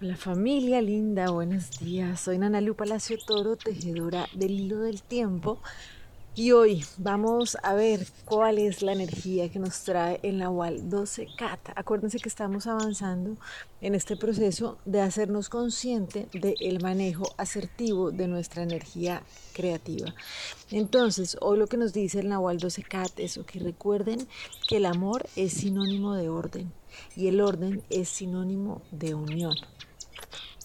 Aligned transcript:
La 0.00 0.14
familia 0.14 0.80
linda, 0.80 1.28
buenos 1.28 1.72
días. 1.80 2.20
Soy 2.20 2.38
Nanalu 2.38 2.76
Palacio 2.76 3.18
Toro, 3.18 3.56
tejedora 3.56 4.28
del 4.32 4.52
hilo 4.52 4.78
del 4.78 5.02
tiempo. 5.02 5.58
Y 6.36 6.52
hoy 6.52 6.84
vamos 6.98 7.58
a 7.64 7.74
ver 7.74 8.06
cuál 8.24 8.58
es 8.58 8.80
la 8.82 8.92
energía 8.92 9.48
que 9.48 9.58
nos 9.58 9.82
trae 9.82 10.20
el 10.22 10.38
Nahual 10.38 10.88
12 10.88 11.26
Cat. 11.36 11.58
Acuérdense 11.74 12.20
que 12.20 12.28
estamos 12.28 12.68
avanzando 12.68 13.36
en 13.80 13.96
este 13.96 14.16
proceso 14.16 14.78
de 14.84 15.00
hacernos 15.00 15.48
consciente 15.48 16.28
del 16.32 16.80
manejo 16.80 17.34
asertivo 17.36 18.12
de 18.12 18.28
nuestra 18.28 18.62
energía 18.62 19.24
creativa. 19.52 20.14
Entonces, 20.70 21.36
hoy 21.40 21.58
lo 21.58 21.66
que 21.66 21.76
nos 21.76 21.92
dice 21.92 22.20
el 22.20 22.28
Nahual 22.28 22.58
12 22.58 22.84
Cat 22.84 23.18
es 23.18 23.40
que 23.44 23.58
recuerden 23.58 24.28
que 24.68 24.76
el 24.76 24.86
amor 24.86 25.26
es 25.34 25.54
sinónimo 25.54 26.14
de 26.14 26.28
orden 26.28 26.72
y 27.16 27.26
el 27.26 27.40
orden 27.40 27.82
es 27.90 28.08
sinónimo 28.08 28.80
de 28.92 29.14
unión. 29.14 29.56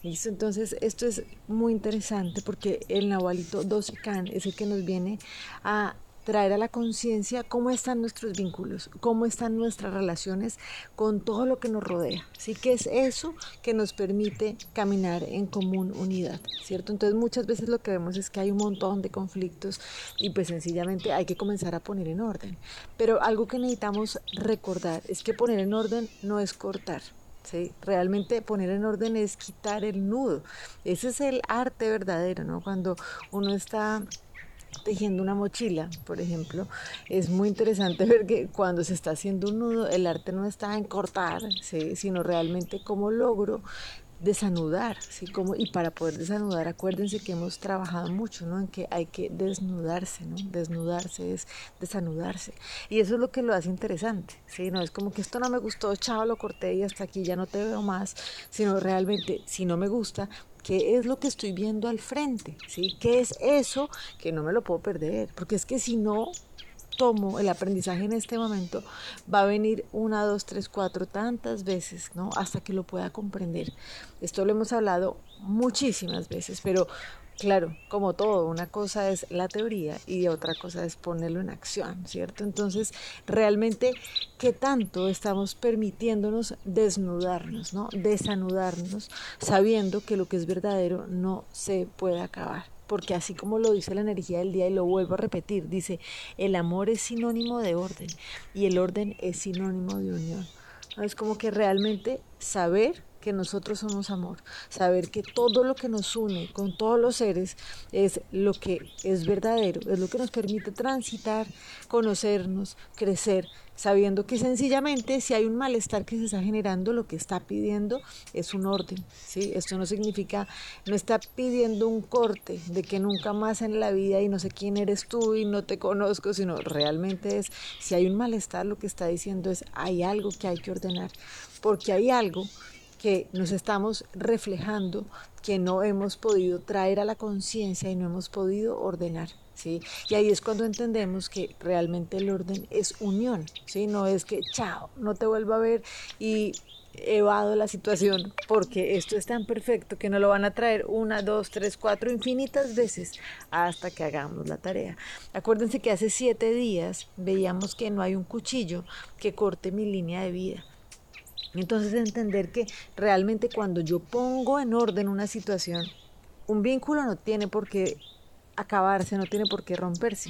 ¿Listo? 0.03 0.27
Entonces, 0.27 0.75
esto 0.81 1.05
es 1.05 1.23
muy 1.47 1.71
interesante 1.71 2.41
porque 2.41 2.81
el 2.89 3.07
Nahualito 3.07 3.63
12 3.63 3.93
Can 4.03 4.27
es 4.27 4.45
el 4.45 4.53
que 4.53 4.65
nos 4.65 4.83
viene 4.83 5.17
a 5.63 5.95
traer 6.25 6.51
a 6.51 6.57
la 6.57 6.67
conciencia 6.67 7.43
cómo 7.43 7.69
están 7.69 8.01
nuestros 8.01 8.37
vínculos, 8.37 8.89
cómo 8.99 9.25
están 9.25 9.55
nuestras 9.55 9.93
relaciones 9.93 10.59
con 10.97 11.21
todo 11.21 11.45
lo 11.45 11.59
que 11.59 11.69
nos 11.69 11.83
rodea. 11.83 12.27
Así 12.37 12.53
que 12.53 12.73
es 12.73 12.85
eso 12.87 13.33
que 13.61 13.73
nos 13.73 13.93
permite 13.93 14.57
caminar 14.73 15.23
en 15.23 15.47
común 15.47 15.93
unidad, 15.95 16.41
¿cierto? 16.63 16.91
Entonces 16.91 17.17
muchas 17.17 17.45
veces 17.45 17.69
lo 17.69 17.79
que 17.79 17.91
vemos 17.91 18.17
es 18.17 18.29
que 18.29 18.41
hay 18.41 18.51
un 18.51 18.57
montón 18.57 19.01
de 19.01 19.09
conflictos 19.09 19.79
y 20.17 20.31
pues 20.31 20.49
sencillamente 20.49 21.13
hay 21.13 21.23
que 21.23 21.37
comenzar 21.37 21.75
a 21.75 21.79
poner 21.79 22.09
en 22.09 22.19
orden. 22.19 22.57
Pero 22.97 23.21
algo 23.21 23.47
que 23.47 23.57
necesitamos 23.57 24.19
recordar 24.33 25.01
es 25.07 25.23
que 25.23 25.33
poner 25.33 25.59
en 25.59 25.73
orden 25.73 26.09
no 26.23 26.41
es 26.41 26.53
cortar, 26.53 27.01
¿sí? 27.43 27.71
Realmente 27.81 28.41
poner 28.41 28.69
en 28.69 28.85
orden 28.85 29.15
es 29.15 29.37
quitar 29.37 29.83
el 29.83 30.09
nudo. 30.09 30.43
Ese 30.85 31.09
es 31.09 31.21
el 31.21 31.41
arte 31.47 31.89
verdadero, 31.89 32.43
¿no? 32.43 32.61
Cuando 32.61 32.95
uno 33.31 33.53
está 33.53 34.03
tejiendo 34.83 35.21
una 35.21 35.35
mochila, 35.35 35.89
por 36.05 36.19
ejemplo, 36.19 36.67
es 37.07 37.29
muy 37.29 37.47
interesante 37.49 38.05
ver 38.07 38.25
que 38.25 38.47
cuando 38.47 38.83
se 38.83 38.93
está 38.93 39.11
haciendo 39.11 39.49
un 39.49 39.59
nudo, 39.59 39.87
el 39.87 40.07
arte 40.07 40.31
no 40.31 40.45
está 40.45 40.77
en 40.77 40.83
cortar, 40.83 41.41
¿sí? 41.61 41.95
sino 41.95 42.23
realmente 42.23 42.81
cómo 42.83 43.11
logro 43.11 43.61
desanudar, 44.23 44.97
¿sí? 45.09 45.27
Como, 45.27 45.55
y 45.55 45.69
para 45.71 45.91
poder 45.91 46.17
desanudar, 46.17 46.67
acuérdense 46.67 47.19
que 47.19 47.33
hemos 47.33 47.59
trabajado 47.59 48.09
mucho, 48.09 48.45
¿no? 48.45 48.59
En 48.59 48.67
que 48.67 48.87
hay 48.89 49.05
que 49.05 49.29
desnudarse, 49.29 50.25
¿no? 50.25 50.37
Desnudarse 50.49 51.33
es 51.33 51.47
desanudarse. 51.79 52.53
Y 52.89 53.01
eso 53.01 53.15
es 53.15 53.19
lo 53.19 53.31
que 53.31 53.41
lo 53.41 53.53
hace 53.53 53.69
interesante, 53.69 54.35
¿sí? 54.47 54.71
No 54.71 54.81
es 54.81 54.91
como 54.91 55.11
que 55.11 55.21
esto 55.21 55.39
no 55.39 55.49
me 55.49 55.57
gustó, 55.57 55.95
chao, 55.95 56.25
lo 56.25 56.37
corté 56.37 56.73
y 56.73 56.83
hasta 56.83 57.03
aquí 57.03 57.23
ya 57.23 57.35
no 57.35 57.47
te 57.47 57.63
veo 57.63 57.81
más, 57.81 58.15
sino 58.49 58.79
realmente, 58.79 59.41
si 59.45 59.65
no 59.65 59.77
me 59.77 59.87
gusta, 59.87 60.29
¿Qué 60.63 60.95
es 60.95 61.05
lo 61.05 61.19
que 61.19 61.27
estoy 61.27 61.51
viendo 61.51 61.89
al 61.89 61.99
frente? 61.99 62.55
¿Sí? 62.69 62.95
¿Qué 62.97 63.19
es 63.19 63.35
eso 63.41 63.89
que 64.17 64.31
no 64.31 64.43
me 64.43 64.53
lo 64.53 64.61
puedo 64.63 64.79
perder? 64.79 65.27
Porque 65.35 65.55
es 65.55 65.65
que 65.65 65.77
si 65.77 65.97
no, 65.97 66.31
tomo 66.97 67.39
el 67.39 67.49
aprendizaje 67.49 68.05
en 68.05 68.13
este 68.13 68.37
momento, 68.37 68.83
va 69.31 69.41
a 69.41 69.45
venir 69.45 69.85
una, 69.91 70.23
dos, 70.25 70.45
tres, 70.45 70.69
cuatro, 70.69 71.05
tantas 71.05 71.63
veces, 71.63 72.11
¿no? 72.15 72.29
Hasta 72.35 72.61
que 72.61 72.73
lo 72.73 72.83
pueda 72.83 73.09
comprender. 73.09 73.73
Esto 74.21 74.45
lo 74.45 74.51
hemos 74.51 74.73
hablado 74.73 75.17
muchísimas 75.39 76.29
veces, 76.29 76.61
pero 76.61 76.87
claro, 77.37 77.75
como 77.89 78.13
todo, 78.13 78.47
una 78.47 78.67
cosa 78.67 79.09
es 79.09 79.25
la 79.29 79.47
teoría 79.47 79.97
y 80.05 80.27
otra 80.27 80.53
cosa 80.55 80.85
es 80.85 80.95
ponerlo 80.95 81.41
en 81.41 81.49
acción, 81.49 82.05
¿cierto? 82.07 82.43
Entonces, 82.43 82.93
realmente, 83.25 83.93
¿qué 84.37 84.53
tanto 84.53 85.09
estamos 85.09 85.55
permitiéndonos 85.55 86.55
desnudarnos, 86.63 87.73
¿no? 87.73 87.89
Desanudarnos, 87.91 89.09
sabiendo 89.39 90.01
que 90.01 90.17
lo 90.17 90.27
que 90.27 90.37
es 90.37 90.45
verdadero 90.45 91.05
no 91.07 91.45
se 91.51 91.87
puede 91.97 92.21
acabar? 92.21 92.72
Porque 92.87 93.15
así 93.15 93.33
como 93.33 93.59
lo 93.59 93.71
dice 93.71 93.95
la 93.95 94.01
energía 94.01 94.39
del 94.39 94.51
día 94.51 94.67
y 94.67 94.73
lo 94.73 94.85
vuelvo 94.85 95.15
a 95.15 95.17
repetir, 95.17 95.69
dice, 95.69 95.99
el 96.37 96.55
amor 96.55 96.89
es 96.89 97.01
sinónimo 97.01 97.59
de 97.59 97.75
orden 97.75 98.07
y 98.53 98.65
el 98.65 98.77
orden 98.77 99.15
es 99.19 99.37
sinónimo 99.37 99.97
de 99.97 100.13
unión. 100.13 100.47
Es 101.01 101.15
como 101.15 101.37
que 101.37 101.49
realmente 101.49 102.21
saber 102.39 103.03
que 103.23 103.31
nosotros 103.31 103.79
somos 103.79 104.09
amor, 104.09 104.39
saber 104.67 105.09
que 105.09 105.23
todo 105.23 105.63
lo 105.63 105.75
que 105.75 105.87
nos 105.87 106.17
une 106.17 106.51
con 106.51 106.75
todos 106.75 106.99
los 106.99 107.15
seres 107.15 107.55
es 107.93 108.19
lo 108.33 108.53
que 108.53 108.79
es 109.05 109.25
verdadero, 109.25 109.79
es 109.89 109.97
lo 109.97 110.09
que 110.09 110.17
nos 110.17 110.29
permite 110.29 110.71
transitar, 110.71 111.47
conocernos, 111.87 112.75
crecer, 112.97 113.47
sabiendo 113.77 114.25
que 114.25 114.37
sencillamente 114.37 115.21
si 115.21 115.33
hay 115.33 115.45
un 115.45 115.55
malestar 115.55 116.03
que 116.03 116.17
se 116.17 116.25
está 116.25 116.43
generando, 116.43 116.91
lo 116.91 117.07
que 117.07 117.15
está 117.15 117.39
pidiendo 117.39 118.01
es 118.33 118.53
un 118.53 118.65
orden, 118.65 119.01
¿sí? 119.25 119.53
Esto 119.55 119.77
no 119.77 119.85
significa, 119.85 120.45
no 120.85 120.93
está 120.93 121.17
pidiendo 121.19 121.87
un 121.87 122.01
corte 122.01 122.59
de 122.67 122.83
que 122.83 122.99
nunca 122.99 123.31
más 123.31 123.61
en 123.61 123.79
la 123.79 123.91
vida 123.91 124.19
y 124.19 124.27
no 124.27 124.37
sé 124.37 124.49
quién 124.49 124.75
eres 124.75 125.07
tú 125.07 125.35
y 125.35 125.45
no 125.45 125.63
te 125.63 125.79
conozco, 125.79 126.33
sino 126.33 126.57
realmente 126.57 127.37
es, 127.37 127.51
si 127.79 127.95
hay 127.95 128.05
un 128.05 128.15
malestar, 128.15 128.65
lo 128.65 128.77
que 128.77 128.87
está 128.87 129.07
diciendo 129.07 129.49
es, 129.49 129.63
hay 129.71 130.03
algo 130.03 130.29
que 130.37 130.49
hay 130.49 130.57
que 130.57 130.71
ordenar, 130.71 131.11
porque 131.61 131.93
hay 131.93 132.09
algo 132.09 132.43
que 133.03 133.27
nos 133.33 133.51
estamos 133.51 134.05
reflejando, 134.13 135.05
que 135.41 135.59
no 135.59 135.83
hemos 135.83 136.15
podido 136.15 136.61
traer 136.61 137.01
a 137.01 137.05
la 137.05 137.15
conciencia 137.15 137.91
y 137.91 137.97
no 137.97 138.05
hemos 138.05 138.29
podido 138.29 138.79
ordenar. 138.79 139.27
¿Sí? 139.55 139.81
Y 140.09 140.15
ahí 140.15 140.29
es 140.29 140.39
cuando 140.39 140.63
entendemos 140.63 141.29
que 141.29 141.53
realmente 141.59 142.17
el 142.17 142.29
orden 142.29 142.65
es 142.71 142.95
unión, 143.01 143.45
¿sí? 143.65 143.85
No 143.87 144.07
es 144.07 144.25
que, 144.25 144.39
chao, 144.53 144.89
no 144.95 145.13
te 145.13 145.27
vuelvo 145.27 145.53
a 145.53 145.59
ver 145.59 145.83
y 146.17 146.53
evado 146.95 147.55
la 147.55 147.67
situación 147.67 148.33
porque 148.47 148.95
esto 148.95 149.15
es 149.15 149.25
tan 149.25 149.45
perfecto 149.45 149.97
que 149.97 150.09
no 150.09 150.17
lo 150.17 150.29
van 150.29 150.45
a 150.45 150.55
traer 150.55 150.85
una, 150.87 151.21
dos, 151.21 151.51
tres, 151.51 151.77
cuatro, 151.77 152.09
infinitas 152.09 152.73
veces 152.73 153.11
hasta 153.51 153.91
que 153.91 154.05
hagamos 154.05 154.47
la 154.47 154.57
tarea. 154.57 154.97
Acuérdense 155.33 155.81
que 155.81 155.91
hace 155.91 156.09
siete 156.09 156.53
días 156.53 157.09
veíamos 157.17 157.75
que 157.75 157.91
no 157.91 158.01
hay 158.01 158.15
un 158.15 158.23
cuchillo 158.23 158.85
que 159.17 159.35
corte 159.35 159.71
mi 159.71 159.85
línea 159.85 160.21
de 160.23 160.31
vida. 160.31 160.65
Entonces 161.53 161.93
entender 161.93 162.51
que 162.51 162.67
realmente 162.95 163.49
cuando 163.53 163.81
yo 163.81 163.99
pongo 163.99 164.59
en 164.59 164.73
orden 164.73 165.07
una 165.07 165.27
situación, 165.27 165.85
un 166.47 166.61
vínculo 166.61 167.03
no 167.03 167.15
tiene 167.15 167.47
por 167.47 167.69
qué 167.69 167.97
acabarse, 168.55 169.17
no 169.17 169.25
tiene 169.25 169.45
por 169.45 169.63
qué 169.63 169.75
romperse. 169.75 170.29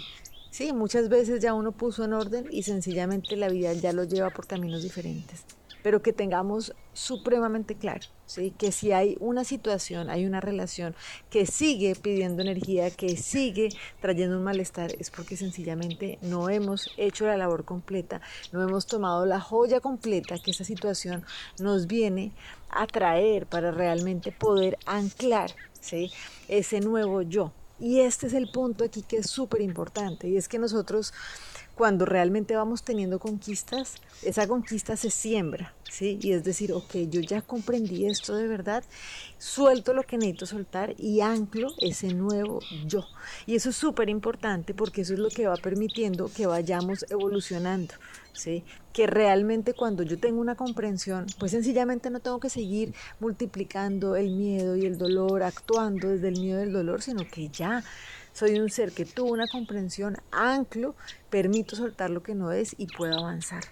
Sí, 0.51 0.72
muchas 0.73 1.09
veces 1.09 1.41
ya 1.41 1.53
uno 1.53 1.72
puso 1.72 2.03
en 2.03 2.13
orden 2.13 2.47
y 2.51 2.63
sencillamente 2.63 3.35
la 3.35 3.50
vida 3.50 3.73
ya 3.73 3.91
lo 3.91 4.03
lleva 4.03 4.29
por 4.29 4.45
caminos 4.45 4.84
diferentes 4.84 5.45
pero 5.84 6.02
que 6.02 6.14
tengamos 6.14 6.74
supremamente 6.94 7.76
claro, 7.76 8.02
¿sí? 8.26 8.54
que 8.58 8.72
si 8.72 8.92
hay 8.92 9.18
una 9.20 9.44
situación, 9.44 10.10
hay 10.10 10.26
una 10.26 10.40
relación 10.40 10.96
que 11.30 11.46
sigue 11.46 11.96
pidiendo 11.96 12.42
energía, 12.42 12.90
que 12.90 13.18
sigue 13.18 13.70
trayendo 14.02 14.38
un 14.38 14.44
malestar, 14.44 14.92
es 14.98 15.12
porque 15.12 15.38
sencillamente 15.38 16.18
no 16.22 16.50
hemos 16.50 16.90
hecho 16.98 17.28
la 17.28 17.38
labor 17.38 17.66
completa, 17.66 18.22
no 18.52 18.64
hemos 18.64 18.88
tomado 18.88 19.26
la 19.26 19.40
joya 19.40 19.82
completa 19.82 20.40
que 20.40 20.52
esa 20.52 20.64
situación 20.64 21.26
nos 21.60 21.86
viene 21.86 22.32
a 22.70 22.88
traer 22.88 23.46
para 23.46 23.72
realmente 23.72 24.32
poder 24.32 24.78
anclar 24.86 25.52
¿sí? 25.80 26.12
ese 26.48 26.80
nuevo 26.80 27.22
yo. 27.22 27.52
Y 27.80 28.00
este 28.00 28.28
es 28.28 28.34
el 28.34 28.50
punto 28.50 28.86
aquí 28.86 29.02
que 29.02 29.18
es 29.18 29.30
súper 29.30 29.60
importante, 29.62 30.30
y 30.30 30.38
es 30.38 30.48
que 30.48 30.60
nosotros 30.60 31.14
cuando 31.75 32.06
realmente 32.06 32.56
vamos 32.56 32.84
teniendo 32.84 33.19
conquistas, 33.19 33.95
esa 34.22 34.47
conquista 34.47 34.95
se 34.95 35.09
siembra, 35.09 35.73
¿sí? 35.89 36.19
Y 36.22 36.34
es 36.34 36.44
decir, 36.44 36.72
ok, 36.72 36.95
yo 37.09 37.22
ya 37.22 37.41
comprendí 37.41 38.06
esto 38.06 38.35
de 38.35 38.47
verdad, 38.47 38.84
suelto 39.39 39.94
lo 39.94 40.03
que 40.03 40.17
necesito 40.17 40.45
soltar 40.45 40.94
y 41.00 41.22
anclo 41.22 41.69
ese 41.79 42.13
nuevo 42.13 42.59
yo. 42.85 43.06
Y 43.47 43.56
eso 43.56 43.69
es 43.69 43.75
súper 43.75 44.09
importante 44.09 44.73
porque 44.73 45.01
eso 45.01 45.13
es 45.13 45.19
lo 45.19 45.29
que 45.29 45.47
va 45.47 45.56
permitiendo 45.56 46.29
que 46.31 46.45
vayamos 46.45 47.06
evolucionando, 47.09 47.95
¿sí? 48.34 48.63
Que 48.94 49.07
realmente 49.07 49.73
cuando 49.73 50.03
yo 50.03 50.19
tengo 50.19 50.40
una 50.40 50.55
comprensión, 50.55 51.25
pues 51.40 51.51
sencillamente 51.51 52.11
no 52.11 52.19
tengo 52.19 52.40
que 52.40 52.51
seguir 52.51 52.94
multiplicando 53.19 54.16
el 54.16 54.29
miedo 54.29 54.78
y 54.78 54.85
el 54.85 54.99
dolor, 54.99 55.41
actuando 55.41 56.09
desde 56.09 56.28
el 56.28 56.40
miedo 56.40 56.59
y 56.59 56.64
el 56.64 56.73
dolor, 56.73 57.02
sino 57.02 57.28
que 57.28 57.49
ya 57.49 57.84
soy 58.34 58.59
un 58.59 58.70
ser 58.70 58.91
que 58.91 59.06
tuvo 59.06 59.32
una 59.32 59.47
comprensión, 59.47 60.18
anclo, 60.32 60.96
permito 61.30 61.76
soltar 61.76 62.09
lo 62.09 62.24
que 62.24 62.35
no 62.35 62.52
es 62.52 62.76
y 62.78 62.88
puedo 62.88 63.18
avanzar. 63.18 63.64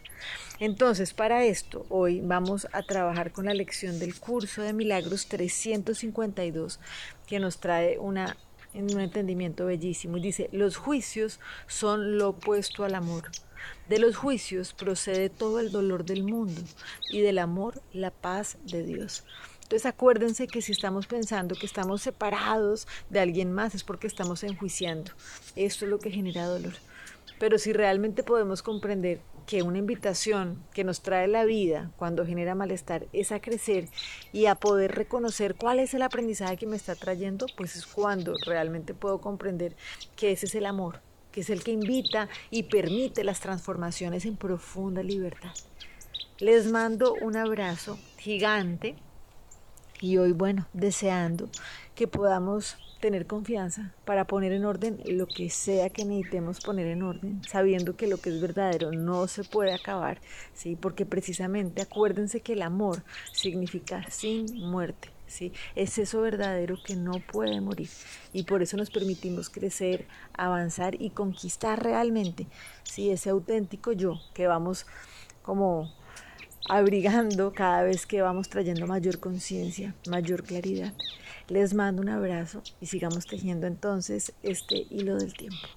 Entonces, 0.60 1.14
para 1.14 1.44
esto, 1.44 1.86
hoy 1.90 2.22
vamos 2.22 2.68
a 2.72 2.84
trabajar 2.84 3.32
con 3.32 3.46
la 3.46 3.54
lección 3.56 4.00
del 4.00 4.20
curso 4.20 4.62
de 4.62 4.74
milagros 4.74 5.26
352, 5.28 6.80
que 7.26 7.40
nos 7.40 7.60
trae 7.60 7.98
una, 7.98 8.38
un 8.76 9.00
entendimiento 9.00 9.66
bellísimo. 9.66 10.18
Y 10.18 10.22
dice, 10.22 10.50
los 10.52 10.78
juicios 10.78 11.40
son 11.68 12.20
lo 12.20 12.30
opuesto 12.30 12.84
al 12.84 12.94
amor. 12.94 13.32
De 13.90 14.00
los 14.00 14.16
juicios 14.16 14.74
procede 14.74 15.30
todo 15.30 15.60
el 15.60 15.72
dolor 15.72 16.06
del 16.06 16.24
mundo 16.24 16.62
y 17.10 17.22
del 17.22 17.40
amor 17.40 17.82
la 17.94 18.12
paz 18.12 18.58
de 18.64 18.84
Dios. 18.84 19.24
Entonces 19.72 19.86
acuérdense 19.86 20.48
que 20.48 20.62
si 20.62 20.74
estamos 20.74 21.08
pensando 21.08 21.56
que 21.56 21.66
estamos 21.66 22.02
separados 22.02 22.90
de 23.10 23.22
alguien 23.22 23.54
más 23.54 23.74
es 23.74 23.86
porque 23.86 24.06
estamos 24.06 24.44
enjuiciando. 24.44 25.14
Esto 25.56 25.86
es 25.86 25.92
lo 25.92 25.98
que 25.98 26.12
genera 26.12 26.46
dolor. 26.46 26.74
Pero 27.40 27.58
si 27.58 27.72
realmente 27.72 28.22
podemos 28.22 28.64
comprender 28.64 29.22
que 29.48 29.64
una 29.64 29.78
invitación 29.78 30.62
que 30.74 30.84
nos 30.84 31.02
trae 31.02 31.30
la 31.30 31.46
vida 31.46 31.90
cuando 31.96 32.26
genera 32.26 32.54
malestar 32.54 33.08
es 33.14 33.32
a 33.32 33.40
crecer 33.40 33.88
y 34.34 34.48
a 34.48 34.56
poder 34.56 34.94
reconocer 34.94 35.56
cuál 35.56 35.80
es 35.80 35.94
el 35.94 36.02
aprendizaje 36.02 36.58
que 36.58 36.68
me 36.68 36.76
está 36.76 36.96
trayendo, 36.96 37.46
pues 37.56 37.78
es 37.78 37.86
cuando 37.86 38.36
realmente 38.46 38.94
puedo 38.94 39.22
comprender 39.22 39.78
que 40.18 40.34
ese 40.34 40.48
es 40.48 40.56
el 40.56 40.66
amor, 40.66 41.00
que 41.32 41.40
es 41.40 41.50
el 41.50 41.64
que 41.64 41.72
invita 41.72 42.28
y 42.50 42.64
permite 42.64 43.24
las 43.24 43.40
transformaciones 43.40 44.26
en 44.26 44.36
profunda 44.36 45.02
libertad. 45.02 45.54
Les 46.40 46.70
mando 46.70 47.14
un 47.22 47.38
abrazo 47.38 47.98
gigante 48.18 48.98
y 50.02 50.18
hoy, 50.18 50.32
bueno, 50.32 50.68
deseando 50.74 51.48
que 51.96 52.08
podamos 52.08 52.76
tener 53.00 53.28
confianza 53.28 53.94
para 54.04 54.26
poner 54.26 54.52
en 54.52 54.66
orden 54.66 55.00
lo 55.06 55.28
que 55.28 55.50
sea 55.50 55.90
que 55.90 56.06
necesitemos 56.06 56.60
poner 56.60 56.88
en 56.88 57.04
orden, 57.04 57.42
sabiendo 57.48 57.96
que 57.96 58.08
lo 58.08 58.18
que 58.18 58.30
es 58.30 58.42
verdadero 58.42 58.92
no 58.92 59.28
se 59.28 59.44
puede 59.44 59.74
acabar, 59.74 60.20
¿sí? 60.54 60.76
Porque 60.76 61.06
precisamente 61.06 61.82
acuérdense 61.82 62.42
que 62.42 62.54
el 62.54 62.64
amor 62.64 63.04
significa 63.32 64.04
sin 64.10 64.46
muerte, 64.70 65.10
¿sí? 65.28 65.54
Es 65.76 65.98
eso 66.00 66.22
verdadero 66.22 66.78
que 66.84 66.96
no 66.96 67.14
puede 67.32 67.62
morir 67.62 67.90
y 68.34 68.44
por 68.44 68.62
eso 68.64 68.78
nos 68.78 68.90
permitimos 68.90 69.50
crecer, 69.50 70.08
avanzar 70.34 71.00
y 71.00 71.12
conquistar 71.12 71.84
realmente, 71.84 72.48
¿sí? 72.84 73.12
Ese 73.12 73.30
auténtico 73.30 73.92
yo 73.92 74.20
que 74.34 74.48
vamos 74.48 74.86
como 75.44 75.92
abrigando 76.72 77.52
cada 77.52 77.84
vez 77.84 78.06
que 78.06 78.22
vamos 78.22 78.48
trayendo 78.48 78.88
mayor 78.88 79.20
conciencia, 79.20 79.94
mayor 80.08 80.44
claridad. 80.44 80.94
Les 81.50 81.74
mando 81.74 82.02
un 82.02 82.08
abrazo 82.08 82.64
y 82.80 82.86
sigamos 82.86 83.26
tejiendo 83.26 83.68
entonces 83.68 84.32
este 84.42 84.88
hilo 84.90 85.18
del 85.18 85.34
tiempo. 85.34 85.68